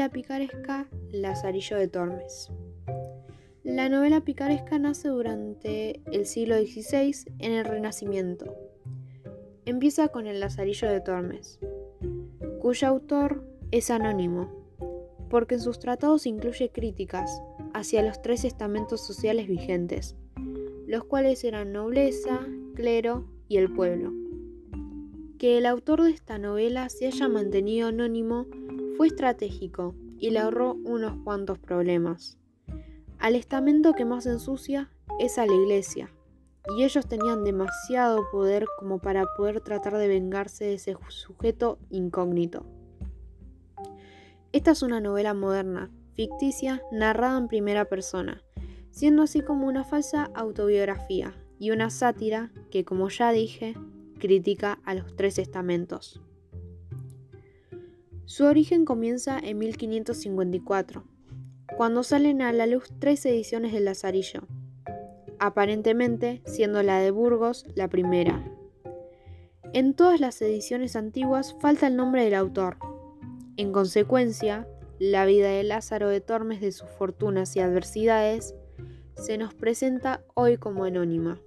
novela 0.00 0.12
picaresca 0.14 0.88
Lazarillo 1.12 1.76
de 1.76 1.86
Tormes. 1.86 2.50
La 3.64 3.90
novela 3.90 4.22
picaresca 4.22 4.78
nace 4.78 5.08
durante 5.08 6.00
el 6.10 6.24
siglo 6.24 6.56
XVI 6.56 7.30
en 7.38 7.52
el 7.52 7.66
Renacimiento. 7.66 8.46
Empieza 9.66 10.08
con 10.08 10.26
el 10.26 10.40
Lazarillo 10.40 10.88
de 10.88 11.02
Tormes, 11.02 11.58
cuyo 12.60 12.88
autor 12.88 13.44
es 13.72 13.90
anónimo, 13.90 14.48
porque 15.28 15.56
en 15.56 15.60
sus 15.60 15.78
tratados 15.78 16.24
incluye 16.24 16.70
críticas 16.72 17.42
hacia 17.74 18.02
los 18.02 18.22
tres 18.22 18.46
estamentos 18.46 19.06
sociales 19.06 19.48
vigentes, 19.48 20.16
los 20.86 21.04
cuales 21.04 21.44
eran 21.44 21.72
nobleza, 21.72 22.40
clero 22.74 23.26
y 23.48 23.58
el 23.58 23.70
pueblo. 23.70 24.14
Que 25.36 25.58
el 25.58 25.66
autor 25.66 26.02
de 26.02 26.12
esta 26.12 26.38
novela 26.38 26.88
se 26.88 27.06
haya 27.06 27.28
mantenido 27.28 27.88
anónimo 27.88 28.46
fue 29.00 29.06
estratégico 29.06 29.94
y 30.18 30.28
le 30.28 30.40
ahorró 30.40 30.74
unos 30.74 31.16
cuantos 31.24 31.58
problemas. 31.58 32.36
Al 33.18 33.34
estamento 33.34 33.94
que 33.94 34.04
más 34.04 34.26
ensucia 34.26 34.90
es 35.18 35.38
a 35.38 35.46
la 35.46 35.54
iglesia, 35.54 36.14
y 36.76 36.84
ellos 36.84 37.06
tenían 37.06 37.42
demasiado 37.42 38.30
poder 38.30 38.66
como 38.78 38.98
para 38.98 39.24
poder 39.38 39.62
tratar 39.62 39.96
de 39.96 40.06
vengarse 40.06 40.66
de 40.66 40.74
ese 40.74 40.98
sujeto 41.08 41.78
incógnito. 41.88 42.66
Esta 44.52 44.72
es 44.72 44.82
una 44.82 45.00
novela 45.00 45.32
moderna, 45.32 45.90
ficticia, 46.12 46.82
narrada 46.92 47.38
en 47.38 47.48
primera 47.48 47.86
persona, 47.86 48.42
siendo 48.90 49.22
así 49.22 49.40
como 49.40 49.66
una 49.66 49.84
falsa 49.84 50.30
autobiografía 50.34 51.42
y 51.58 51.70
una 51.70 51.88
sátira 51.88 52.52
que, 52.70 52.84
como 52.84 53.08
ya 53.08 53.32
dije, 53.32 53.72
critica 54.18 54.78
a 54.84 54.92
los 54.92 55.16
tres 55.16 55.38
estamentos. 55.38 56.20
Su 58.30 58.44
origen 58.44 58.84
comienza 58.84 59.40
en 59.40 59.58
1554, 59.58 61.02
cuando 61.76 62.04
salen 62.04 62.42
a 62.42 62.52
la 62.52 62.68
luz 62.68 62.88
tres 63.00 63.26
ediciones 63.26 63.72
del 63.72 63.86
Lazarillo, 63.86 64.42
aparentemente 65.40 66.40
siendo 66.46 66.84
la 66.84 67.00
de 67.00 67.10
Burgos 67.10 67.66
la 67.74 67.88
primera. 67.88 68.48
En 69.72 69.94
todas 69.94 70.20
las 70.20 70.40
ediciones 70.42 70.94
antiguas 70.94 71.56
falta 71.58 71.88
el 71.88 71.96
nombre 71.96 72.22
del 72.22 72.34
autor. 72.34 72.76
En 73.56 73.72
consecuencia, 73.72 74.68
la 75.00 75.26
vida 75.26 75.48
de 75.48 75.64
Lázaro 75.64 76.08
de 76.08 76.20
Tormes 76.20 76.60
de 76.60 76.70
sus 76.70 76.88
fortunas 76.88 77.56
y 77.56 77.58
adversidades 77.58 78.54
se 79.16 79.38
nos 79.38 79.54
presenta 79.54 80.22
hoy 80.34 80.56
como 80.56 80.84
anónima, 80.84 81.40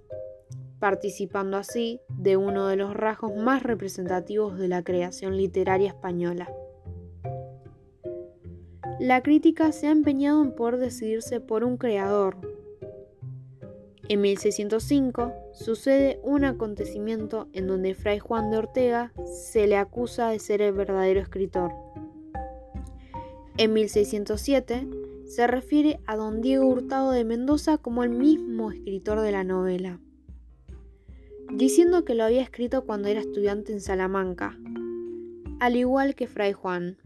participando 0.80 1.56
así 1.56 2.02
de 2.10 2.36
uno 2.36 2.66
de 2.66 2.76
los 2.76 2.92
rasgos 2.92 3.34
más 3.34 3.62
representativos 3.62 4.58
de 4.58 4.68
la 4.68 4.84
creación 4.84 5.38
literaria 5.38 5.88
española. 5.88 6.46
La 9.00 9.22
crítica 9.22 9.72
se 9.72 9.88
ha 9.88 9.90
empeñado 9.90 10.40
en 10.42 10.54
poder 10.54 10.78
decidirse 10.78 11.40
por 11.40 11.64
un 11.64 11.76
creador. 11.76 12.36
En 14.08 14.20
1605 14.20 15.32
sucede 15.52 16.20
un 16.22 16.44
acontecimiento 16.44 17.48
en 17.52 17.66
donde 17.66 17.94
Fray 17.94 18.20
Juan 18.20 18.50
de 18.50 18.58
Ortega 18.58 19.12
se 19.24 19.66
le 19.66 19.76
acusa 19.76 20.28
de 20.28 20.38
ser 20.38 20.62
el 20.62 20.74
verdadero 20.74 21.20
escritor. 21.20 21.72
En 23.56 23.72
1607 23.72 24.86
se 25.24 25.46
refiere 25.48 25.98
a 26.06 26.14
don 26.14 26.40
Diego 26.40 26.66
Hurtado 26.66 27.10
de 27.10 27.24
Mendoza 27.24 27.78
como 27.78 28.04
el 28.04 28.10
mismo 28.10 28.70
escritor 28.70 29.20
de 29.22 29.32
la 29.32 29.42
novela, 29.42 29.98
diciendo 31.52 32.04
que 32.04 32.14
lo 32.14 32.24
había 32.24 32.42
escrito 32.42 32.84
cuando 32.84 33.08
era 33.08 33.20
estudiante 33.20 33.72
en 33.72 33.80
Salamanca, 33.80 34.56
al 35.58 35.74
igual 35.74 36.14
que 36.14 36.28
Fray 36.28 36.52
Juan 36.52 36.96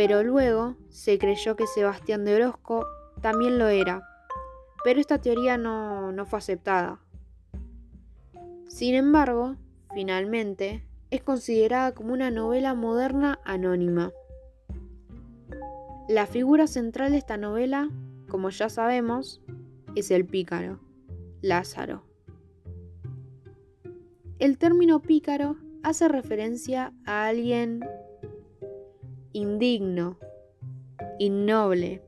pero 0.00 0.22
luego 0.22 0.76
se 0.88 1.18
creyó 1.18 1.56
que 1.56 1.66
Sebastián 1.66 2.24
de 2.24 2.34
Orozco 2.34 2.86
también 3.20 3.58
lo 3.58 3.68
era, 3.68 4.02
pero 4.82 4.98
esta 4.98 5.20
teoría 5.20 5.58
no, 5.58 6.10
no 6.10 6.24
fue 6.24 6.38
aceptada. 6.38 7.02
Sin 8.66 8.94
embargo, 8.94 9.56
finalmente, 9.92 10.86
es 11.10 11.22
considerada 11.22 11.92
como 11.92 12.14
una 12.14 12.30
novela 12.30 12.72
moderna 12.72 13.40
anónima. 13.44 14.10
La 16.08 16.24
figura 16.24 16.66
central 16.66 17.12
de 17.12 17.18
esta 17.18 17.36
novela, 17.36 17.90
como 18.30 18.48
ya 18.48 18.70
sabemos, 18.70 19.42
es 19.96 20.10
el 20.10 20.24
pícaro, 20.24 20.80
Lázaro. 21.42 22.04
El 24.38 24.56
término 24.56 25.02
pícaro 25.02 25.58
hace 25.82 26.08
referencia 26.08 26.94
a 27.04 27.26
alguien 27.26 27.84
indigno, 29.32 30.18
innoble, 31.18 32.02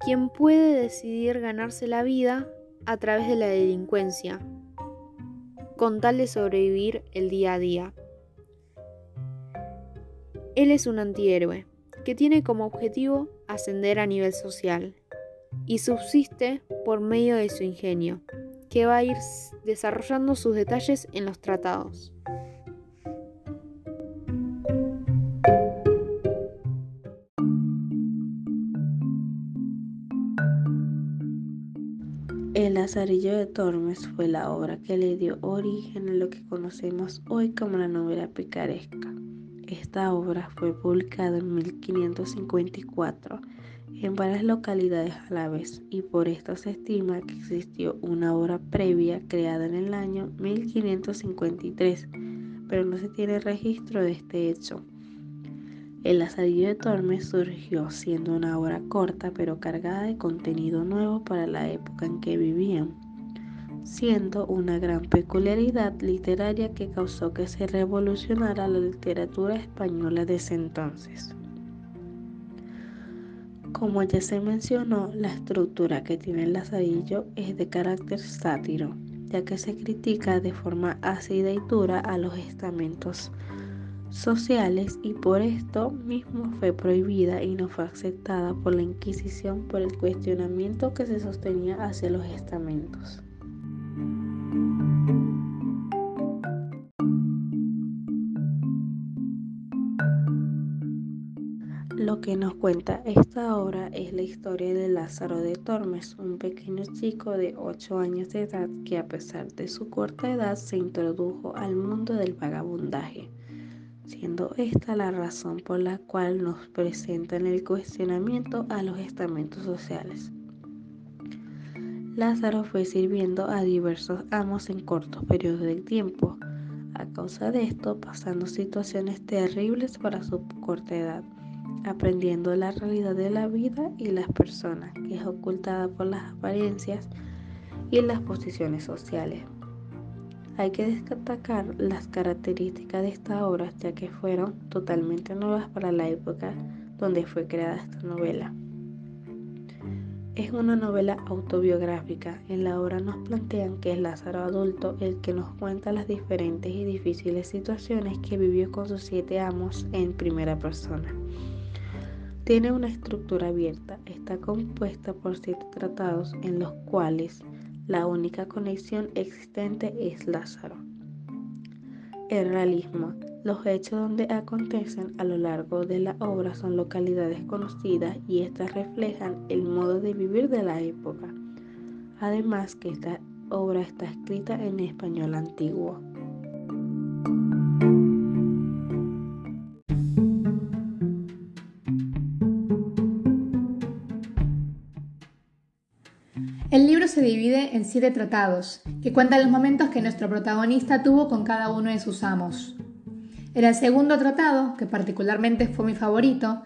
quien 0.00 0.28
puede 0.28 0.80
decidir 0.80 1.40
ganarse 1.40 1.86
la 1.86 2.02
vida 2.02 2.48
a 2.86 2.96
través 2.96 3.28
de 3.28 3.36
la 3.36 3.46
delincuencia, 3.46 4.40
con 5.76 6.00
tal 6.00 6.18
de 6.18 6.26
sobrevivir 6.26 7.04
el 7.12 7.30
día 7.30 7.54
a 7.54 7.58
día. 7.58 7.94
Él 10.54 10.70
es 10.70 10.86
un 10.86 10.98
antihéroe 10.98 11.66
que 12.04 12.14
tiene 12.14 12.42
como 12.42 12.66
objetivo 12.66 13.28
ascender 13.48 13.98
a 13.98 14.06
nivel 14.06 14.32
social 14.32 14.94
y 15.66 15.78
subsiste 15.78 16.62
por 16.84 17.00
medio 17.00 17.36
de 17.36 17.48
su 17.48 17.64
ingenio, 17.64 18.20
que 18.68 18.86
va 18.86 18.96
a 18.96 19.04
ir 19.04 19.16
desarrollando 19.64 20.34
sus 20.34 20.54
detalles 20.54 21.08
en 21.12 21.24
los 21.24 21.38
tratados. 21.38 22.12
Lazarillo 32.94 33.36
de 33.36 33.46
Tormes 33.46 34.06
fue 34.14 34.28
la 34.28 34.52
obra 34.52 34.78
que 34.78 34.96
le 34.96 35.16
dio 35.16 35.36
origen 35.40 36.08
a 36.08 36.12
lo 36.12 36.30
que 36.30 36.46
conocemos 36.46 37.22
hoy 37.28 37.50
como 37.50 37.76
la 37.76 37.88
novela 37.88 38.28
picaresca. 38.28 39.12
Esta 39.66 40.14
obra 40.14 40.48
fue 40.56 40.80
publicada 40.80 41.38
en 41.38 41.56
1554 41.56 43.40
en 44.00 44.14
varias 44.14 44.44
localidades 44.44 45.12
a 45.28 45.34
la 45.34 45.48
vez 45.48 45.82
y 45.90 46.02
por 46.02 46.28
esto 46.28 46.54
se 46.54 46.70
estima 46.70 47.20
que 47.20 47.34
existió 47.34 47.98
una 48.00 48.32
obra 48.32 48.60
previa 48.60 49.20
creada 49.26 49.66
en 49.66 49.74
el 49.74 49.92
año 49.92 50.28
1553, 50.38 52.06
pero 52.68 52.84
no 52.84 52.96
se 52.96 53.08
tiene 53.08 53.40
registro 53.40 54.04
de 54.04 54.12
este 54.12 54.50
hecho. 54.50 54.84
El 56.04 56.18
Lazarillo 56.18 56.68
de 56.68 56.74
Tormes 56.74 57.30
surgió 57.30 57.90
siendo 57.90 58.36
una 58.36 58.58
obra 58.58 58.82
corta 58.90 59.30
pero 59.30 59.58
cargada 59.58 60.02
de 60.02 60.18
contenido 60.18 60.84
nuevo 60.84 61.24
para 61.24 61.46
la 61.46 61.70
época 61.70 62.04
en 62.04 62.20
que 62.20 62.36
vivían, 62.36 62.94
siendo 63.84 64.44
una 64.44 64.78
gran 64.78 65.00
peculiaridad 65.00 65.98
literaria 66.02 66.74
que 66.74 66.90
causó 66.90 67.32
que 67.32 67.46
se 67.46 67.66
revolucionara 67.66 68.68
la 68.68 68.80
literatura 68.80 69.56
española 69.56 70.26
desde 70.26 70.56
entonces. 70.56 71.34
Como 73.72 74.02
ya 74.02 74.20
se 74.20 74.40
mencionó, 74.40 75.10
la 75.14 75.32
estructura 75.32 76.04
que 76.04 76.18
tiene 76.18 76.44
el 76.44 76.52
Lazarillo 76.52 77.24
es 77.34 77.56
de 77.56 77.70
carácter 77.70 78.20
sátiro, 78.20 78.94
ya 79.30 79.42
que 79.42 79.56
se 79.56 79.74
critica 79.74 80.38
de 80.38 80.52
forma 80.52 80.98
ácida 81.00 81.50
y 81.50 81.60
dura 81.66 82.00
a 82.00 82.18
los 82.18 82.36
estamentos 82.36 83.32
sociales 84.14 84.98
y 85.02 85.12
por 85.12 85.42
esto 85.42 85.90
mismo 85.90 86.52
fue 86.58 86.72
prohibida 86.72 87.42
y 87.42 87.54
no 87.56 87.68
fue 87.68 87.84
aceptada 87.84 88.54
por 88.54 88.74
la 88.74 88.82
Inquisición 88.82 89.66
por 89.66 89.82
el 89.82 89.98
cuestionamiento 89.98 90.94
que 90.94 91.04
se 91.04 91.18
sostenía 91.18 91.84
hacia 91.84 92.10
los 92.10 92.24
estamentos. 92.26 93.22
Lo 101.96 102.20
que 102.20 102.36
nos 102.36 102.54
cuenta 102.54 103.02
esta 103.04 103.56
obra 103.56 103.88
es 103.88 104.12
la 104.12 104.22
historia 104.22 104.74
de 104.74 104.88
Lázaro 104.88 105.40
de 105.40 105.56
Tormes, 105.56 106.16
un 106.18 106.38
pequeño 106.38 106.84
chico 107.00 107.32
de 107.32 107.54
8 107.56 107.98
años 107.98 108.28
de 108.30 108.42
edad 108.42 108.68
que 108.84 108.98
a 108.98 109.08
pesar 109.08 109.48
de 109.52 109.66
su 109.66 109.90
corta 109.90 110.30
edad 110.30 110.54
se 110.54 110.76
introdujo 110.76 111.56
al 111.56 111.74
mundo 111.74 112.14
del 112.14 112.34
vagabundaje 112.34 113.33
siendo 114.06 114.54
esta 114.56 114.96
la 114.96 115.10
razón 115.10 115.58
por 115.58 115.80
la 115.80 115.98
cual 115.98 116.42
nos 116.42 116.68
presentan 116.68 117.46
el 117.46 117.64
cuestionamiento 117.64 118.66
a 118.68 118.82
los 118.82 118.98
estamentos 118.98 119.64
sociales. 119.64 120.32
Lázaro 122.16 122.62
fue 122.62 122.84
sirviendo 122.84 123.48
a 123.48 123.62
diversos 123.62 124.22
amos 124.30 124.70
en 124.70 124.80
cortos 124.80 125.24
periodos 125.24 125.62
de 125.62 125.80
tiempo, 125.80 126.38
a 126.94 127.06
causa 127.06 127.50
de 127.50 127.64
esto 127.64 127.98
pasando 128.00 128.46
situaciones 128.46 129.24
terribles 129.26 129.98
para 129.98 130.22
su 130.22 130.46
corta 130.60 130.94
edad, 130.94 131.24
aprendiendo 131.84 132.54
la 132.54 132.70
realidad 132.70 133.16
de 133.16 133.30
la 133.30 133.48
vida 133.48 133.90
y 133.98 134.12
las 134.12 134.28
personas, 134.28 134.94
que 134.94 135.16
es 135.16 135.26
ocultada 135.26 135.88
por 135.88 136.06
las 136.06 136.32
apariencias 136.32 137.08
y 137.90 138.00
las 138.00 138.20
posiciones 138.20 138.84
sociales. 138.84 139.42
Hay 140.56 140.70
que 140.70 140.86
destacar 140.86 141.74
las 141.78 142.06
características 142.06 143.02
de 143.02 143.08
esta 143.08 143.46
obra 143.46 143.72
ya 143.78 143.92
que 143.92 144.08
fueron 144.08 144.54
totalmente 144.68 145.34
nuevas 145.34 145.68
para 145.70 145.90
la 145.90 146.08
época 146.08 146.54
donde 146.96 147.26
fue 147.26 147.48
creada 147.48 147.76
esta 147.82 148.02
novela. 148.02 148.52
Es 150.36 150.52
una 150.52 150.76
novela 150.76 151.16
autobiográfica. 151.26 152.40
En 152.48 152.64
la 152.64 152.80
obra 152.80 153.00
nos 153.00 153.16
plantean 153.28 153.78
que 153.80 153.92
es 153.92 153.98
Lázaro 153.98 154.40
adulto 154.40 154.96
el 155.00 155.20
que 155.20 155.32
nos 155.32 155.48
cuenta 155.54 155.92
las 155.92 156.06
diferentes 156.06 156.72
y 156.72 156.84
difíciles 156.84 157.48
situaciones 157.48 158.18
que 158.18 158.38
vivió 158.38 158.70
con 158.70 158.88
sus 158.88 159.02
siete 159.02 159.40
amos 159.40 159.86
en 159.92 160.12
primera 160.12 160.56
persona. 160.56 161.12
Tiene 162.44 162.70
una 162.70 162.88
estructura 162.88 163.48
abierta. 163.48 163.98
Está 164.06 164.36
compuesta 164.36 165.14
por 165.14 165.36
siete 165.36 165.64
tratados 165.72 166.32
en 166.42 166.58
los 166.58 166.72
cuales 166.84 167.42
la 167.86 168.06
única 168.06 168.46
conexión 168.46 169.10
existente 169.14 169.94
es 170.00 170.26
Lázaro. 170.26 170.76
El 172.30 172.48
realismo 172.48 173.14
los 173.44 173.66
hechos 173.66 174.00
donde 174.00 174.26
acontecen 174.32 175.14
a 175.18 175.24
lo 175.24 175.36
largo 175.36 175.84
de 175.84 175.98
la 175.98 176.16
obra 176.18 176.54
son 176.54 176.78
localidades 176.78 177.44
conocidas 177.44 178.16
y 178.26 178.40
estas 178.40 178.72
reflejan 178.72 179.44
el 179.50 179.62
modo 179.62 180.00
de 180.00 180.14
vivir 180.14 180.48
de 180.48 180.62
la 180.62 180.80
época. 180.80 181.28
Además 182.20 182.74
que 182.74 182.88
esta 182.88 183.20
obra 183.50 183.82
está 183.82 184.06
escrita 184.06 184.54
en 184.64 184.80
español 184.80 185.34
antiguo. 185.34 186.00
Se 197.14 197.22
divide 197.22 197.76
en 197.76 197.84
siete 197.84 198.10
tratados, 198.10 198.82
que 199.00 199.12
cuentan 199.12 199.40
los 199.40 199.50
momentos 199.50 199.88
que 199.90 200.02
nuestro 200.02 200.28
protagonista 200.28 201.04
tuvo 201.04 201.28
con 201.28 201.44
cada 201.44 201.70
uno 201.70 201.90
de 201.90 202.00
sus 202.00 202.24
amos. 202.24 202.74
En 203.54 203.64
el 203.64 203.74
segundo 203.76 204.18
tratado, 204.18 204.76
que 204.76 204.86
particularmente 204.86 205.68
fue 205.68 205.86
mi 205.86 205.94
favorito, 205.94 206.62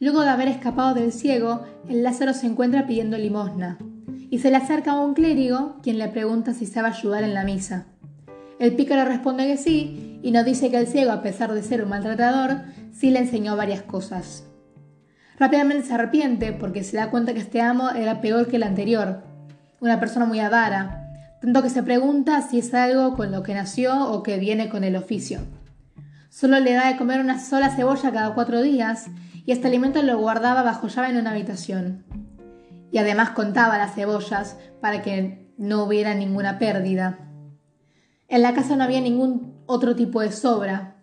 luego 0.00 0.22
de 0.22 0.30
haber 0.30 0.48
escapado 0.48 0.92
del 0.94 1.12
ciego, 1.12 1.62
el 1.88 2.02
Lázaro 2.02 2.34
se 2.34 2.48
encuentra 2.48 2.84
pidiendo 2.84 3.16
limosna 3.16 3.78
y 4.28 4.40
se 4.40 4.50
le 4.50 4.56
acerca 4.56 4.90
a 4.90 5.00
un 5.00 5.14
clérigo 5.14 5.76
quien 5.84 5.98
le 5.98 6.08
pregunta 6.08 6.52
si 6.52 6.66
sabe 6.66 6.88
ayudar 6.88 7.22
en 7.22 7.34
la 7.34 7.44
misa. 7.44 7.86
El 8.58 8.74
pícaro 8.74 9.08
responde 9.08 9.46
que 9.46 9.56
sí 9.56 10.18
y 10.20 10.32
nos 10.32 10.44
dice 10.44 10.68
que 10.72 10.78
el 10.78 10.88
ciego, 10.88 11.12
a 11.12 11.22
pesar 11.22 11.52
de 11.52 11.62
ser 11.62 11.80
un 11.84 11.90
maltratador, 11.90 12.62
sí 12.92 13.10
le 13.10 13.20
enseñó 13.20 13.56
varias 13.56 13.82
cosas. 13.82 14.48
Rápidamente 15.38 15.86
se 15.86 15.94
arrepiente 15.94 16.52
porque 16.52 16.82
se 16.82 16.96
da 16.96 17.10
cuenta 17.10 17.34
que 17.34 17.40
este 17.40 17.60
amo 17.60 17.90
era 17.90 18.20
peor 18.20 18.48
que 18.48 18.56
el 18.56 18.64
anterior, 18.64 19.30
una 19.82 19.98
persona 19.98 20.26
muy 20.26 20.38
avara, 20.38 21.10
tanto 21.40 21.60
que 21.60 21.68
se 21.68 21.82
pregunta 21.82 22.40
si 22.40 22.60
es 22.60 22.72
algo 22.72 23.16
con 23.16 23.32
lo 23.32 23.42
que 23.42 23.52
nació 23.52 24.10
o 24.10 24.22
que 24.22 24.38
viene 24.38 24.68
con 24.68 24.84
el 24.84 24.94
oficio. 24.94 25.40
Solo 26.30 26.60
le 26.60 26.72
da 26.72 26.86
de 26.86 26.96
comer 26.96 27.20
una 27.20 27.40
sola 27.40 27.68
cebolla 27.68 28.12
cada 28.12 28.32
cuatro 28.32 28.62
días 28.62 29.08
y 29.44 29.50
este 29.50 29.66
alimento 29.66 30.00
lo 30.02 30.16
guardaba 30.18 30.62
bajo 30.62 30.86
llave 30.86 31.08
en 31.08 31.16
una 31.16 31.32
habitación. 31.32 32.04
Y 32.92 32.98
además 32.98 33.30
contaba 33.30 33.76
las 33.76 33.94
cebollas 33.94 34.56
para 34.80 35.02
que 35.02 35.52
no 35.58 35.82
hubiera 35.82 36.14
ninguna 36.14 36.60
pérdida. 36.60 37.18
En 38.28 38.42
la 38.42 38.54
casa 38.54 38.76
no 38.76 38.84
había 38.84 39.00
ningún 39.00 39.54
otro 39.66 39.96
tipo 39.96 40.20
de 40.20 40.30
sobra. 40.30 40.94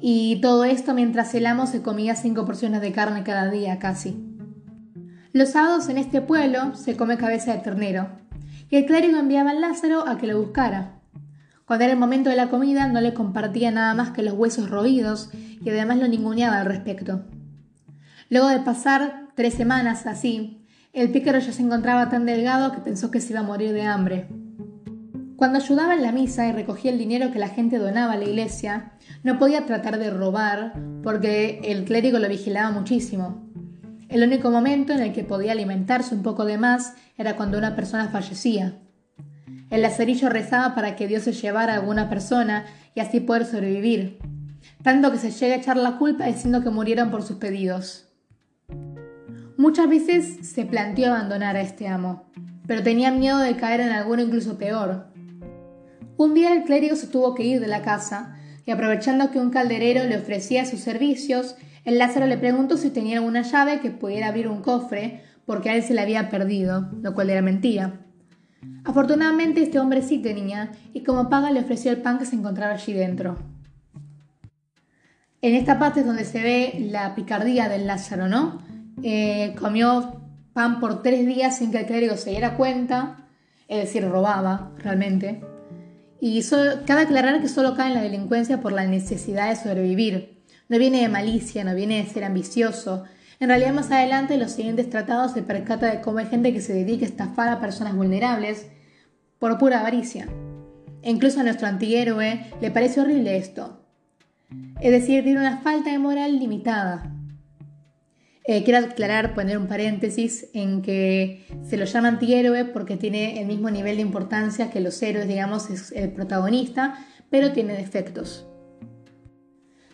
Y 0.00 0.40
todo 0.40 0.64
esto 0.64 0.94
mientras 0.94 1.34
el 1.34 1.44
amo 1.44 1.66
se 1.66 1.82
comía 1.82 2.16
cinco 2.16 2.46
porciones 2.46 2.80
de 2.80 2.92
carne 2.92 3.22
cada 3.22 3.50
día 3.50 3.78
casi. 3.78 4.27
Los 5.32 5.50
sábados 5.50 5.88
en 5.90 5.98
este 5.98 6.22
pueblo 6.22 6.74
se 6.74 6.96
come 6.96 7.18
cabeza 7.18 7.52
de 7.52 7.58
ternero, 7.58 8.08
y 8.70 8.76
el 8.76 8.86
clérigo 8.86 9.18
enviaba 9.18 9.50
al 9.50 9.60
Lázaro 9.60 10.08
a 10.08 10.16
que 10.16 10.26
lo 10.26 10.40
buscara. 10.40 11.00
Cuando 11.66 11.84
era 11.84 11.92
el 11.92 11.98
momento 11.98 12.30
de 12.30 12.36
la 12.36 12.48
comida 12.48 12.86
no 12.86 13.02
le 13.02 13.12
compartía 13.12 13.70
nada 13.70 13.92
más 13.92 14.10
que 14.10 14.22
los 14.22 14.32
huesos 14.32 14.70
roídos 14.70 15.30
y 15.34 15.68
además 15.68 15.98
lo 15.98 16.08
ninguneaba 16.08 16.60
al 16.60 16.66
respecto. 16.66 17.26
Luego 18.30 18.48
de 18.48 18.60
pasar 18.60 19.28
tres 19.34 19.52
semanas 19.52 20.06
así, 20.06 20.64
el 20.94 21.10
pícaro 21.10 21.38
ya 21.40 21.52
se 21.52 21.62
encontraba 21.62 22.08
tan 22.08 22.24
delgado 22.24 22.72
que 22.72 22.80
pensó 22.80 23.10
que 23.10 23.20
se 23.20 23.34
iba 23.34 23.40
a 23.40 23.44
morir 23.44 23.74
de 23.74 23.82
hambre. 23.82 24.28
Cuando 25.36 25.58
ayudaba 25.58 25.94
en 25.94 26.02
la 26.02 26.10
misa 26.10 26.48
y 26.48 26.52
recogía 26.52 26.90
el 26.90 26.98
dinero 26.98 27.32
que 27.32 27.38
la 27.38 27.48
gente 27.48 27.78
donaba 27.78 28.14
a 28.14 28.16
la 28.16 28.24
iglesia, 28.24 28.92
no 29.22 29.38
podía 29.38 29.66
tratar 29.66 29.98
de 29.98 30.10
robar 30.10 30.72
porque 31.02 31.60
el 31.64 31.84
clérigo 31.84 32.18
lo 32.18 32.28
vigilaba 32.28 32.70
muchísimo. 32.70 33.47
El 34.08 34.22
único 34.22 34.50
momento 34.50 34.94
en 34.94 35.00
el 35.00 35.12
que 35.12 35.22
podía 35.22 35.52
alimentarse 35.52 36.14
un 36.14 36.22
poco 36.22 36.46
de 36.46 36.56
más 36.56 36.94
era 37.18 37.36
cuando 37.36 37.58
una 37.58 37.76
persona 37.76 38.08
fallecía. 38.08 38.78
El 39.70 39.82
lazarillo 39.82 40.30
rezaba 40.30 40.74
para 40.74 40.96
que 40.96 41.06
Dios 41.06 41.24
se 41.24 41.32
llevara 41.32 41.74
a 41.74 41.76
alguna 41.76 42.08
persona 42.08 42.64
y 42.94 43.00
así 43.00 43.20
poder 43.20 43.44
sobrevivir, 43.44 44.18
tanto 44.82 45.12
que 45.12 45.18
se 45.18 45.30
llega 45.30 45.56
a 45.56 45.58
echar 45.58 45.76
la 45.76 45.98
culpa 45.98 46.24
diciendo 46.24 46.62
que 46.62 46.70
murieron 46.70 47.10
por 47.10 47.22
sus 47.22 47.36
pedidos. 47.36 48.08
Muchas 49.58 49.88
veces 49.88 50.48
se 50.48 50.64
planteó 50.64 51.12
abandonar 51.12 51.56
a 51.56 51.60
este 51.60 51.86
amo, 51.86 52.30
pero 52.66 52.82
tenía 52.82 53.10
miedo 53.10 53.38
de 53.38 53.56
caer 53.56 53.80
en 53.80 53.90
alguno 53.90 54.22
incluso 54.22 54.56
peor. 54.56 55.08
Un 56.16 56.32
día 56.32 56.54
el 56.54 56.62
clérigo 56.62 56.96
se 56.96 57.08
tuvo 57.08 57.34
que 57.34 57.44
ir 57.44 57.60
de 57.60 57.66
la 57.66 57.82
casa 57.82 58.36
y 58.64 58.70
aprovechando 58.70 59.30
que 59.30 59.38
un 59.38 59.50
calderero 59.50 60.04
le 60.04 60.16
ofrecía 60.16 60.64
sus 60.64 60.80
servicios, 60.80 61.56
el 61.88 61.98
Lázaro 61.98 62.26
le 62.26 62.36
preguntó 62.36 62.76
si 62.76 62.90
tenía 62.90 63.16
alguna 63.16 63.40
llave 63.40 63.80
que 63.80 63.90
pudiera 63.90 64.28
abrir 64.28 64.46
un 64.46 64.60
cofre 64.60 65.22
porque 65.46 65.70
a 65.70 65.74
él 65.74 65.82
se 65.82 65.94
le 65.94 66.02
había 66.02 66.28
perdido, 66.28 66.90
lo 67.00 67.14
cual 67.14 67.30
era 67.30 67.40
mentira. 67.40 68.00
Afortunadamente 68.84 69.62
este 69.62 69.78
hombre 69.78 70.02
sí 70.02 70.18
tenía, 70.18 70.72
y 70.92 71.02
como 71.02 71.30
paga 71.30 71.50
le 71.50 71.60
ofreció 71.60 71.90
el 71.90 72.02
pan 72.02 72.18
que 72.18 72.26
se 72.26 72.36
encontraba 72.36 72.74
allí 72.74 72.92
dentro. 72.92 73.38
En 75.40 75.54
esta 75.54 75.78
parte 75.78 76.00
es 76.00 76.06
donde 76.06 76.26
se 76.26 76.42
ve 76.42 76.88
la 76.90 77.14
picardía 77.14 77.70
del 77.70 77.86
Lázaro, 77.86 78.28
¿no? 78.28 78.58
Eh, 79.02 79.54
comió 79.58 80.20
pan 80.52 80.80
por 80.80 81.00
tres 81.00 81.26
días 81.26 81.56
sin 81.56 81.70
que 81.70 81.78
el 81.78 81.86
clérigo 81.86 82.18
se 82.18 82.30
diera 82.30 82.58
cuenta, 82.58 83.28
es 83.66 83.78
decir, 83.78 84.06
robaba 84.06 84.72
realmente. 84.76 85.40
Y 86.20 86.42
cabe 86.84 87.00
aclarar 87.00 87.40
que 87.40 87.48
solo 87.48 87.74
cae 87.74 87.88
en 87.88 87.94
la 87.94 88.02
delincuencia 88.02 88.60
por 88.60 88.72
la 88.72 88.86
necesidad 88.86 89.48
de 89.48 89.56
sobrevivir. 89.56 90.37
No 90.68 90.78
viene 90.78 91.00
de 91.00 91.08
malicia, 91.08 91.64
no 91.64 91.74
viene 91.74 92.02
de 92.02 92.10
ser 92.10 92.24
ambicioso, 92.24 93.04
en 93.40 93.48
realidad 93.48 93.72
más 93.72 93.90
adelante 93.92 94.34
en 94.34 94.40
los 94.40 94.52
siguientes 94.52 94.90
tratados 94.90 95.32
se 95.32 95.42
percata 95.42 95.86
de 95.86 96.00
cómo 96.00 96.18
hay 96.18 96.26
gente 96.26 96.52
que 96.52 96.60
se 96.60 96.74
dedica 96.74 97.06
a 97.06 97.08
estafar 97.08 97.48
a 97.48 97.60
personas 97.60 97.94
vulnerables 97.94 98.66
por 99.38 99.58
pura 99.58 99.80
avaricia. 99.80 100.28
E 101.02 101.10
incluso 101.10 101.38
a 101.38 101.44
nuestro 101.44 101.68
antihéroe 101.68 102.52
le 102.60 102.70
parece 102.72 103.00
horrible 103.00 103.36
esto. 103.36 103.84
Es 104.80 104.90
decir, 104.90 105.22
tiene 105.22 105.38
una 105.38 105.58
falta 105.58 105.92
de 105.92 106.00
moral 106.00 106.36
limitada. 106.40 107.14
Eh, 108.44 108.64
quiero 108.64 108.84
aclarar, 108.84 109.34
poner 109.34 109.56
un 109.56 109.68
paréntesis 109.68 110.48
en 110.52 110.82
que 110.82 111.46
se 111.62 111.76
lo 111.76 111.84
llama 111.84 112.08
antihéroe 112.08 112.64
porque 112.64 112.96
tiene 112.96 113.40
el 113.40 113.46
mismo 113.46 113.70
nivel 113.70 113.96
de 113.96 114.02
importancia 114.02 114.70
que 114.70 114.80
los 114.80 115.00
héroes, 115.00 115.28
digamos, 115.28 115.70
es 115.70 115.92
el 115.92 116.10
protagonista, 116.10 116.98
pero 117.30 117.52
tiene 117.52 117.74
defectos. 117.74 118.48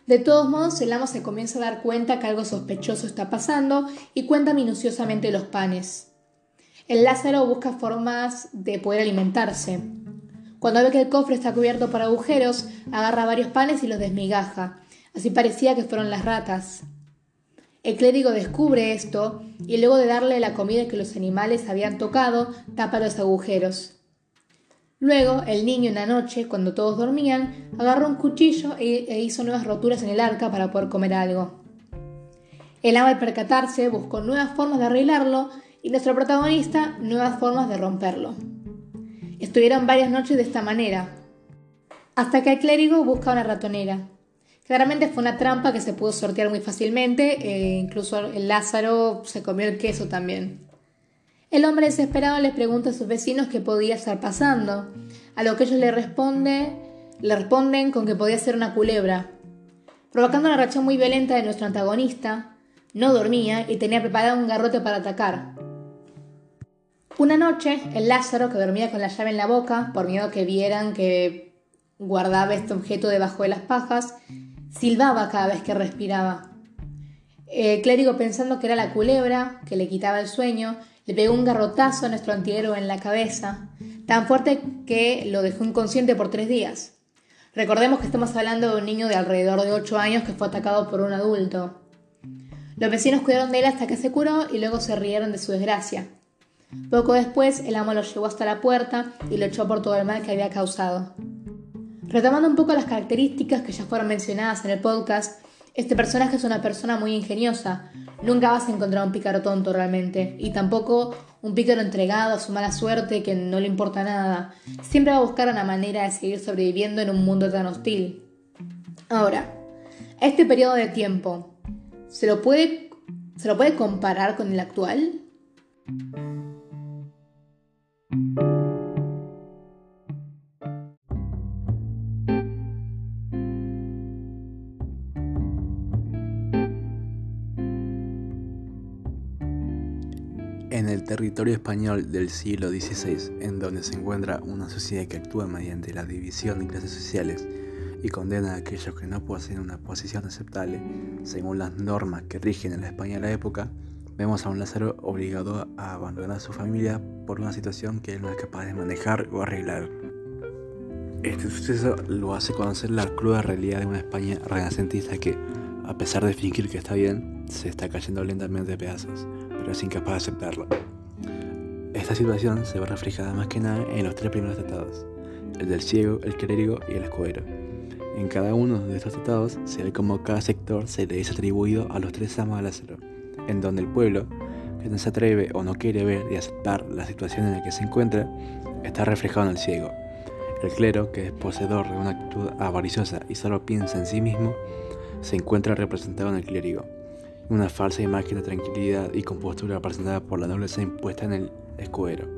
De 0.07 0.19
todos 0.19 0.49
modos, 0.49 0.81
el 0.83 0.93
amo 0.93 1.07
se 1.07 1.23
comienza 1.23 1.59
a 1.59 1.63
dar 1.63 1.83
cuenta 1.83 2.19
que 2.19 2.27
algo 2.27 2.45
sospechoso 2.45 3.07
está 3.07 3.31
pasando 3.31 3.89
y 4.13 4.27
cuenta 4.27 4.53
minuciosamente 4.53 5.31
los 5.31 5.45
panes. 5.45 6.13
El 6.89 7.05
Lázaro 7.05 7.47
busca 7.47 7.73
formas 7.73 8.49
de 8.53 8.79
poder 8.79 9.01
alimentarse. 9.01 9.81
Cuando 10.59 10.83
ve 10.83 10.91
que 10.91 11.01
el 11.01 11.09
cofre 11.09 11.35
está 11.35 11.55
cubierto 11.55 11.91
por 11.91 12.03
agujeros, 12.03 12.67
agarra 12.93 13.25
varios 13.25 13.49
panes 13.49 13.83
y 13.83 13.87
los 13.87 13.99
desmigaja. 13.99 14.81
Así 15.15 15.31
parecía 15.31 15.75
que 15.75 15.85
fueron 15.85 16.11
las 16.11 16.25
ratas. 16.27 16.83
El 17.83 17.97
clérigo 17.97 18.31
descubre 18.31 18.93
esto 18.93 19.43
y 19.67 19.79
luego 19.79 19.97
de 19.97 20.07
darle 20.07 20.41
la 20.41 20.55
comida 20.55 20.89
que 20.89 20.97
los 20.97 21.17
animales 21.17 21.69
habían 21.69 21.97
tocado, 21.97 22.55
tapa 22.77 22.99
los 22.99 23.19
agujeros. 23.19 24.01
Luego, 25.05 25.43
el 25.47 25.67
niño 25.67 25.91
una 25.91 26.07
noche, 26.07 26.49
cuando 26.49 26.73
todos 26.73 26.97
dormían, 26.97 27.69
agarró 27.79 28.09
un 28.09 28.15
cuchillo 28.15 28.75
e, 28.79 29.05
e 29.07 29.21
hizo 29.21 29.45
nuevas 29.45 29.67
roturas 29.67 30.03
en 30.03 30.09
el 30.09 30.19
arca 30.19 30.51
para 30.51 30.73
poder 30.73 30.89
comer 30.89 31.13
algo. 31.13 31.61
El 32.83 32.97
amo 32.97 33.09
al 33.09 33.19
percatarse 33.19 33.91
buscó 33.91 34.23
nuevas 34.23 34.57
formas 34.57 34.79
de 34.79 34.87
arreglarlo 34.87 35.51
y 35.83 35.91
nuestro 35.91 36.15
protagonista 36.15 36.97
nuevas 37.03 37.39
formas 37.39 37.69
de 37.69 37.77
romperlo. 37.77 38.35
Estuvieron 39.41 39.87
varias 39.87 40.11
noches 40.11 40.39
de 40.39 40.43
esta 40.43 40.63
manera, 40.63 41.15
hasta 42.15 42.43
que 42.43 42.53
el 42.53 42.59
clérigo 42.61 43.05
busca 43.05 43.33
una 43.33 43.43
ratonera. 43.43 44.09
Claramente 44.67 45.09
fue 45.09 45.23
una 45.23 45.37
trampa 45.37 45.75
que 45.75 45.83
se 45.83 45.93
pudo 45.93 46.13
sortear 46.13 46.49
muy 46.49 46.61
fácilmente, 46.61 47.47
e 47.47 47.77
incluso 47.79 48.21
el 48.21 48.49
Lázaro 48.49 49.21
se 49.27 49.43
comió 49.43 49.69
el 49.69 49.77
queso 49.77 50.09
también. 50.09 50.64
El 51.51 51.65
hombre 51.65 51.87
desesperado 51.87 52.41
le 52.41 52.51
pregunta 52.51 52.91
a 52.91 52.93
sus 52.93 53.07
vecinos 53.07 53.49
qué 53.49 53.61
podía 53.61 53.95
estar 53.95 54.21
pasando, 54.21 54.93
a 55.37 55.43
lo 55.43 55.57
que 55.57 55.65
ellos 55.65 55.79
le, 55.79 55.93
le 57.21 57.37
responden 57.37 57.93
con 57.93 58.07
que 58.07 58.15
podía 58.15 58.39
ser 58.39 58.57
una 58.57 58.75
culebra. 58.75 59.31
Provocando 60.11 60.49
una 60.49 60.57
reacción 60.57 60.85
muy 60.85 60.97
violenta 60.97 61.37
de 61.37 61.43
nuestro 61.43 61.67
antagonista, 61.67 62.57
no 62.93 63.13
dormía 63.13 63.71
y 63.71 63.77
tenía 63.77 64.01
preparado 64.01 64.39
un 64.39 64.47
garrote 64.47 64.81
para 64.81 64.99
atacar. 64.99 65.55
Una 67.19 67.37
noche, 67.37 67.81
el 67.95 68.09
Lázaro, 68.09 68.49
que 68.49 68.59
dormía 68.59 68.91
con 68.91 69.01
la 69.01 69.09
llave 69.09 69.31
en 69.31 69.37
la 69.37 69.47
boca, 69.47 69.91
por 69.95 70.07
miedo 70.07 70.31
que 70.31 70.45
vieran 70.45 70.95
que 70.95 71.55
guardaba 71.99 72.55
este 72.55 72.73
objeto 72.75 73.09
debajo 73.09 73.45
de 73.45 73.51
las 73.51 73.61
pajas, 73.61 74.17
silbaba 74.77 75.29
cada 75.31 75.49
vez 75.49 75.63
que 75.63 75.75
respiraba. 75.75 76.51
El 77.47 77.83
clérigo, 77.83 78.17
pensando 78.17 78.59
que 78.59 78.67
era 78.67 78.75
la 78.75 78.93
culebra 78.93 79.61
que 79.67 79.77
le 79.77 79.89
quitaba 79.89 80.21
el 80.21 80.27
sueño, 80.27 80.77
le 81.07 81.15
pegó 81.15 81.35
un 81.35 81.45
garrotazo 81.45 82.07
a 82.07 82.09
nuestro 82.09 82.33
antihéroe 82.33 82.79
en 82.79 82.89
la 82.89 83.01
cabeza, 83.01 83.69
tan 84.07 84.27
fuerte 84.27 84.61
que 84.87 85.25
lo 85.27 85.43
dejó 85.43 85.65
inconsciente 85.65 86.15
por 86.15 86.31
tres 86.31 86.49
días. 86.49 86.93
Recordemos 87.55 88.01
que 88.01 88.07
estamos 88.07 88.35
hablando 88.35 88.71
de 88.71 88.81
un 88.81 88.87
niño 88.87 89.07
de 89.07 89.15
alrededor 89.15 89.63
de 89.63 89.73
8 89.73 89.99
años 89.99 90.25
que 90.25 90.33
fue 90.33 90.49
atacado 90.49 90.91
por 90.91 91.01
un 91.01 91.13
adulto. 91.13 91.81
Los 92.77 92.91
vecinos 92.91 93.23
cuidaron 93.23 93.53
de 93.53 93.61
él 93.61 93.67
hasta 93.67 93.87
que 93.87 93.97
se 93.97 94.11
curó 94.11 94.53
y 94.53 94.59
luego 94.59 94.81
se 94.81 94.97
rieron 94.97 95.31
de 95.31 95.39
su 95.39 95.53
desgracia. 95.53 96.09
Poco 96.91 97.13
después, 97.13 97.61
el 97.61 97.77
amo 97.77 97.95
lo 97.95 98.03
llevó 98.03 98.27
hasta 98.27 98.45
la 98.45 98.61
puerta 98.61 99.13
y 99.31 99.37
lo 99.37 99.47
echó 99.47 99.69
por 99.69 99.83
todo 99.83 99.95
el 99.95 100.05
mal 100.05 100.23
que 100.23 100.33
había 100.33 100.51
causado. 100.51 101.15
Retomando 102.03 102.49
un 102.49 102.57
poco 102.57 102.73
las 102.73 102.87
características 102.87 103.63
que 103.63 103.73
ya 103.73 103.85
fueron 103.85 104.09
mencionadas 104.09 104.65
en 104.65 104.73
el 104.73 104.81
podcast, 104.81 105.41
este 105.75 105.95
personaje 105.97 106.37
es 106.37 106.45
una 106.45 106.63
persona 106.63 106.97
muy 106.97 107.15
ingeniosa. 107.15 107.91
Nunca 108.25 108.51
vas 108.51 108.69
a 108.69 108.73
encontrar 108.73 109.07
un 109.07 109.13
pícaro 109.13 109.43
tonto 109.43 109.73
realmente, 109.73 110.37
y 110.39 110.51
tampoco 110.51 111.15
un 111.43 111.55
pícaro 111.55 111.83
entregado 111.83 112.35
a 112.35 112.39
su 112.39 112.53
mala 112.53 112.73
suerte 112.73 113.23
que 113.23 113.35
no 113.35 113.61
le 113.61 113.67
importa 113.67 114.03
nada. 114.03 114.55
Siempre 114.83 115.13
va 115.13 115.19
a 115.19 115.23
buscar 115.23 115.49
una 115.49 115.63
manera 115.63 116.05
de 116.05 116.11
seguir 116.11 116.41
sobreviviendo 116.41 117.03
en 117.03 117.11
un 117.11 117.23
mundo 117.23 117.51
tan 117.51 117.67
hostil. 117.67 118.23
Ahora, 119.11 119.53
este 120.23 120.47
periodo 120.47 120.75
de 120.75 120.89
tiempo, 120.89 121.55
¿se 122.09 122.27
lo 122.27 122.41
puede, 122.41 122.89
¿se 123.37 123.47
lo 123.47 123.59
puede 123.59 123.75
comparar 123.75 124.37
con 124.37 124.53
el 124.53 124.59
actual? 124.59 125.21
Territorio 141.05 141.55
español 141.55 142.11
del 142.11 142.31
siglo 142.31 142.69
XVI, 142.69 143.39
en 143.41 143.59
donde 143.59 143.83
se 143.83 143.95
encuentra 143.95 144.41
una 144.43 144.69
sociedad 144.69 145.07
que 145.07 145.19
actúa 145.19 145.47
mediante 145.47 145.93
la 145.93 146.05
división 146.05 146.59
de 146.59 146.67
clases 146.67 146.91
sociales 146.91 147.47
y 148.03 148.09
condena 148.09 148.55
a 148.55 148.57
aquellos 148.57 148.95
que 148.95 149.07
no 149.07 149.25
poseen 149.25 149.61
una 149.61 149.79
posición 149.79 150.25
aceptable 150.27 150.83
según 151.23 151.59
las 151.59 151.73
normas 151.75 152.23
que 152.23 152.39
rigen 152.39 152.73
en 152.73 152.83
la 152.83 152.89
España 152.89 153.15
de 153.15 153.21
la 153.21 153.33
época, 153.33 153.71
vemos 154.17 154.47
a 154.47 154.49
un 154.49 154.59
Lázaro 154.59 154.97
obligado 155.03 155.69
a 155.77 155.95
abandonar 155.95 156.39
a 156.39 156.41
su 156.41 156.53
familia 156.53 157.01
por 157.27 157.41
una 157.41 157.53
situación 157.53 158.01
que 158.01 158.15
él 158.15 158.23
no 158.23 158.31
es 158.31 158.37
capaz 158.37 158.67
de 158.67 158.75
manejar 158.75 159.29
o 159.33 159.43
arreglar. 159.43 159.89
Este 161.23 161.51
suceso 161.51 161.97
lo 162.09 162.35
hace 162.35 162.53
conocer 162.53 162.91
la 162.91 163.07
cruda 163.15 163.43
realidad 163.43 163.81
de 163.81 163.87
una 163.87 163.99
España 163.99 164.39
renacentista 164.45 165.17
que, 165.17 165.39
a 165.87 165.97
pesar 165.97 166.25
de 166.25 166.35
fingir 166.35 166.69
que 166.69 166.79
está 166.79 166.95
bien, 166.95 167.47
se 167.49 167.69
está 167.69 167.89
cayendo 167.89 168.23
lentamente 168.25 168.73
de 168.73 168.79
pedazos 168.79 169.27
pero 169.65 169.73
es 169.73 169.83
incapaz 169.83 170.11
de 170.11 170.17
aceptarlo. 170.17 170.94
Esta 171.95 172.17
situación 172.17 172.67
se 172.67 172.81
ve 172.81 172.87
reflejada 172.87 173.33
más 173.33 173.47
que 173.47 173.61
nada 173.61 173.87
en 173.95 174.05
los 174.05 174.17
tres 174.17 174.33
primeros 174.33 174.57
tratados, 174.57 175.07
el 175.61 175.69
del 175.69 175.81
ciego, 175.81 176.19
el 176.25 176.37
clérigo 176.37 176.81
y 176.89 176.95
el 176.95 177.05
escudero. 177.05 177.45
En 178.17 178.27
cada 178.27 178.53
uno 178.53 178.81
de 178.81 178.97
estos 178.97 179.13
tratados 179.13 179.59
se 179.65 179.85
ve 179.85 179.93
como 179.93 180.25
cada 180.25 180.41
sector 180.41 180.89
se 180.89 181.07
le 181.07 181.21
es 181.21 181.31
atribuido 181.31 181.87
a 181.93 182.01
los 182.01 182.11
tres 182.11 182.37
amos 182.41 182.57
de 182.57 182.65
Lázaro, 182.65 182.97
en 183.47 183.61
donde 183.61 183.83
el 183.83 183.89
pueblo, 183.89 184.27
que 184.83 184.89
no 184.89 184.99
se 184.99 185.11
atreve 185.11 185.51
o 185.55 185.63
no 185.63 185.75
quiere 185.75 186.05
ver 186.05 186.25
y 186.33 186.37
aceptar 186.37 186.85
la 186.91 187.07
situación 187.07 187.47
en 187.47 187.53
la 187.53 187.63
que 187.63 187.71
se 187.71 187.85
encuentra, 187.85 188.29
está 188.83 189.05
reflejado 189.05 189.47
en 189.47 189.53
el 189.53 189.59
ciego. 189.59 189.93
El 190.65 190.71
clero, 190.71 191.13
que 191.13 191.27
es 191.27 191.33
poseedor 191.33 191.89
de 191.89 191.97
una 191.97 192.11
actitud 192.11 192.51
avariciosa 192.59 193.21
y 193.29 193.37
solo 193.37 193.65
piensa 193.65 193.99
en 193.99 194.07
sí 194.07 194.21
mismo, 194.21 194.53
se 195.21 195.37
encuentra 195.37 195.77
representado 195.77 196.31
en 196.31 196.37
el 196.37 196.45
clérigo 196.45 196.85
una 197.51 197.69
falsa 197.69 198.03
imagen 198.03 198.37
de 198.37 198.43
tranquilidad 198.43 199.13
y 199.13 199.23
compostura 199.23 199.81
presentada 199.81 200.21
por 200.21 200.41
la 200.41 200.47
nobleza 200.47 200.81
impuesta 200.81 201.25
en 201.27 201.33
el 201.35 201.51
escudero, 201.79 202.29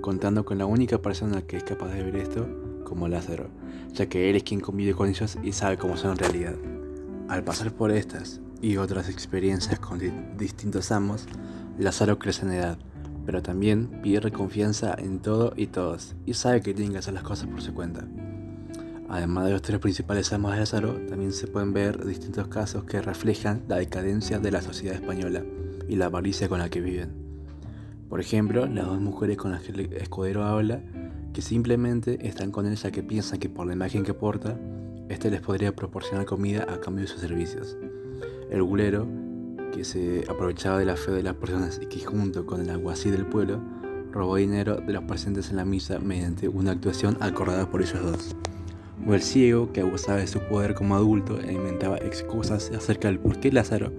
contando 0.00 0.44
con 0.44 0.58
la 0.58 0.66
única 0.66 1.00
persona 1.00 1.42
que 1.42 1.56
es 1.56 1.64
capaz 1.64 1.88
de 1.88 2.02
ver 2.02 2.16
esto 2.16 2.46
como 2.84 3.08
Lázaro, 3.08 3.48
ya 3.92 4.08
que 4.08 4.30
él 4.30 4.36
es 4.36 4.42
quien 4.42 4.60
convive 4.60 4.94
con 4.94 5.08
ellos 5.08 5.36
y 5.42 5.52
sabe 5.52 5.76
cómo 5.76 5.96
son 5.96 6.12
en 6.12 6.18
realidad. 6.18 6.54
Al 7.28 7.44
pasar 7.44 7.72
por 7.72 7.90
estas 7.90 8.40
y 8.62 8.78
otras 8.78 9.08
experiencias 9.08 9.78
con 9.78 10.00
distintos 10.36 10.90
amos, 10.90 11.26
Lázaro 11.78 12.18
crece 12.18 12.46
en 12.46 12.52
edad, 12.52 12.78
pero 13.26 13.42
también 13.42 14.00
pierde 14.02 14.32
confianza 14.32 14.94
en 14.98 15.20
todo 15.20 15.52
y 15.54 15.66
todos, 15.66 16.16
y 16.24 16.34
sabe 16.34 16.62
que 16.62 16.72
tiene 16.72 16.92
que 16.92 16.98
hacer 16.98 17.14
las 17.14 17.22
cosas 17.22 17.46
por 17.46 17.60
su 17.60 17.74
cuenta. 17.74 18.06
Además 19.10 19.46
de 19.46 19.52
los 19.52 19.62
tres 19.62 19.78
principales 19.78 20.32
amos 20.32 20.52
de 20.52 20.58
Lázaro, 20.58 20.94
también 21.08 21.32
se 21.32 21.46
pueden 21.46 21.72
ver 21.72 22.04
distintos 22.06 22.48
casos 22.48 22.84
que 22.84 23.00
reflejan 23.00 23.64
la 23.68 23.76
decadencia 23.76 24.38
de 24.38 24.50
la 24.50 24.62
sociedad 24.62 24.96
española 24.96 25.44
y 25.88 25.96
la 25.96 26.06
avaricia 26.06 26.48
con 26.48 26.58
la 26.58 26.68
que 26.68 26.80
viven. 26.80 27.27
Por 28.08 28.20
ejemplo, 28.20 28.66
las 28.66 28.86
dos 28.86 29.00
mujeres 29.00 29.36
con 29.36 29.52
las 29.52 29.62
que 29.62 29.72
el 29.72 29.92
escudero 29.94 30.44
habla, 30.44 30.80
que 31.32 31.42
simplemente 31.42 32.26
están 32.26 32.50
con 32.50 32.66
él 32.66 32.76
ya 32.76 32.90
que 32.90 33.02
piensan 33.02 33.38
que 33.38 33.48
por 33.48 33.66
la 33.66 33.74
imagen 33.74 34.02
que 34.02 34.14
porta, 34.14 34.58
éste 35.08 35.30
les 35.30 35.40
podría 35.40 35.74
proporcionar 35.74 36.24
comida 36.24 36.66
a 36.68 36.80
cambio 36.80 37.02
de 37.02 37.08
sus 37.08 37.20
servicios. 37.20 37.76
El 38.50 38.62
gulero, 38.62 39.06
que 39.72 39.84
se 39.84 40.24
aprovechaba 40.28 40.78
de 40.78 40.86
la 40.86 40.96
fe 40.96 41.12
de 41.12 41.22
las 41.22 41.34
personas 41.34 41.78
y 41.82 41.86
que 41.86 42.04
junto 42.04 42.46
con 42.46 42.62
el 42.62 42.70
alguacil 42.70 43.12
del 43.12 43.26
pueblo, 43.26 43.60
robó 44.10 44.36
dinero 44.36 44.76
de 44.76 44.92
los 44.92 45.04
presentes 45.04 45.50
en 45.50 45.56
la 45.56 45.64
misa 45.66 45.98
mediante 45.98 46.48
una 46.48 46.72
actuación 46.72 47.18
acordada 47.20 47.70
por 47.70 47.82
ellos 47.82 48.02
dos 48.02 48.36
o 49.06 49.14
el 49.14 49.22
ciego 49.22 49.72
que 49.72 49.80
abusaba 49.80 50.18
de 50.18 50.26
su 50.26 50.40
poder 50.40 50.74
como 50.74 50.96
adulto 50.96 51.40
e 51.40 51.52
inventaba 51.52 51.98
excusas 51.98 52.70
acerca 52.70 53.08
del 53.08 53.18
por 53.18 53.38
qué 53.40 53.52
Lázaro 53.52 53.92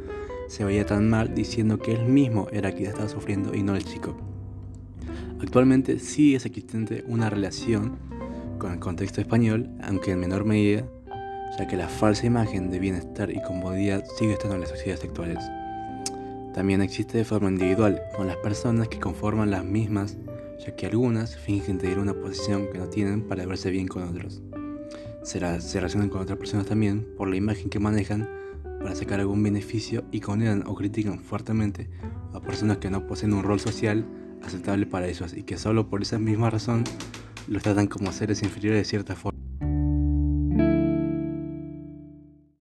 se 0.50 0.66
veía 0.66 0.86
tan 0.86 1.10
mal 1.10 1.34
diciendo 1.34 1.80
que 1.80 1.94
él 1.94 2.06
mismo 2.06 2.48
era 2.52 2.72
quien 2.72 2.90
estaba 2.90 3.08
sufriendo 3.08 3.56
y 3.56 3.64
no 3.64 3.76
el 3.76 3.86
chico. 3.86 4.18
Actualmente 5.40 6.00
sí 6.00 6.36
es 6.36 6.46
existente 6.46 7.06
una 7.08 7.30
relación 7.30 7.98
con 8.58 8.74
el 8.74 8.80
contexto 8.80 9.22
español, 9.22 9.70
aunque 9.82 10.12
en 10.12 10.20
menor 10.20 10.44
medida, 10.44 10.86
ya 11.58 11.68
que 11.68 11.78
la 11.78 11.88
falsa 11.88 12.26
imagen 12.26 12.70
de 12.70 12.80
bienestar 12.80 13.32
y 13.32 13.42
comodidad 13.42 14.04
sigue 14.18 14.34
estando 14.34 14.56
en 14.56 14.62
las 14.62 14.72
sociedades 14.72 15.06
actuales. 15.06 15.40
También 16.54 16.82
existe 16.82 17.18
de 17.20 17.26
forma 17.26 17.50
individual, 17.50 18.02
con 18.18 18.28
las 18.28 18.38
personas 18.38 18.90
que 18.90 19.00
conforman 19.00 19.52
las 19.52 19.64
mismas, 19.64 20.18
ya 20.66 20.76
que 20.76 20.88
algunas 20.88 21.38
fingen 21.38 21.78
tener 21.78 22.00
una 22.00 22.14
posición 22.14 22.68
que 22.72 22.80
no 22.80 22.88
tienen 22.88 23.22
para 23.22 23.46
verse 23.46 23.70
bien 23.70 23.88
con 23.88 24.04
otros 24.04 24.42
se, 25.24 25.40
relacionan 25.40 26.10
con 26.10 26.22
otras 26.22 26.38
personas 26.38 26.66
también 26.66 27.06
por 27.18 27.28
la 27.28 27.36
imagen 27.36 27.70
que 27.70 27.80
manejan 27.80 28.28
para 28.80 28.96
sacar 28.96 29.20
algún 29.20 29.44
beneficio 29.44 30.04
y 30.12 30.22
condenan 30.22 30.64
o 30.66 30.76
critican 30.76 31.20
fuertemente 31.20 31.90
a 32.34 32.40
personas 32.40 32.78
que 32.78 32.90
no 32.90 33.06
poseen 33.06 33.34
un 33.34 33.44
rol 33.44 33.60
social 33.60 34.06
aceptable 34.44 34.86
para 34.86 35.08
ellos 35.08 35.34
y 35.34 35.44
que 35.44 35.58
solo 35.58 35.90
por 35.90 36.02
esa 36.02 36.18
misma 36.18 36.50
razón 36.50 36.84
los 37.48 37.64
tratan 37.64 37.88
como 37.88 38.12
seres 38.12 38.44
inferiores 38.44 38.82
de 38.82 38.86
cierta 38.86 39.16
forma. 39.16 39.39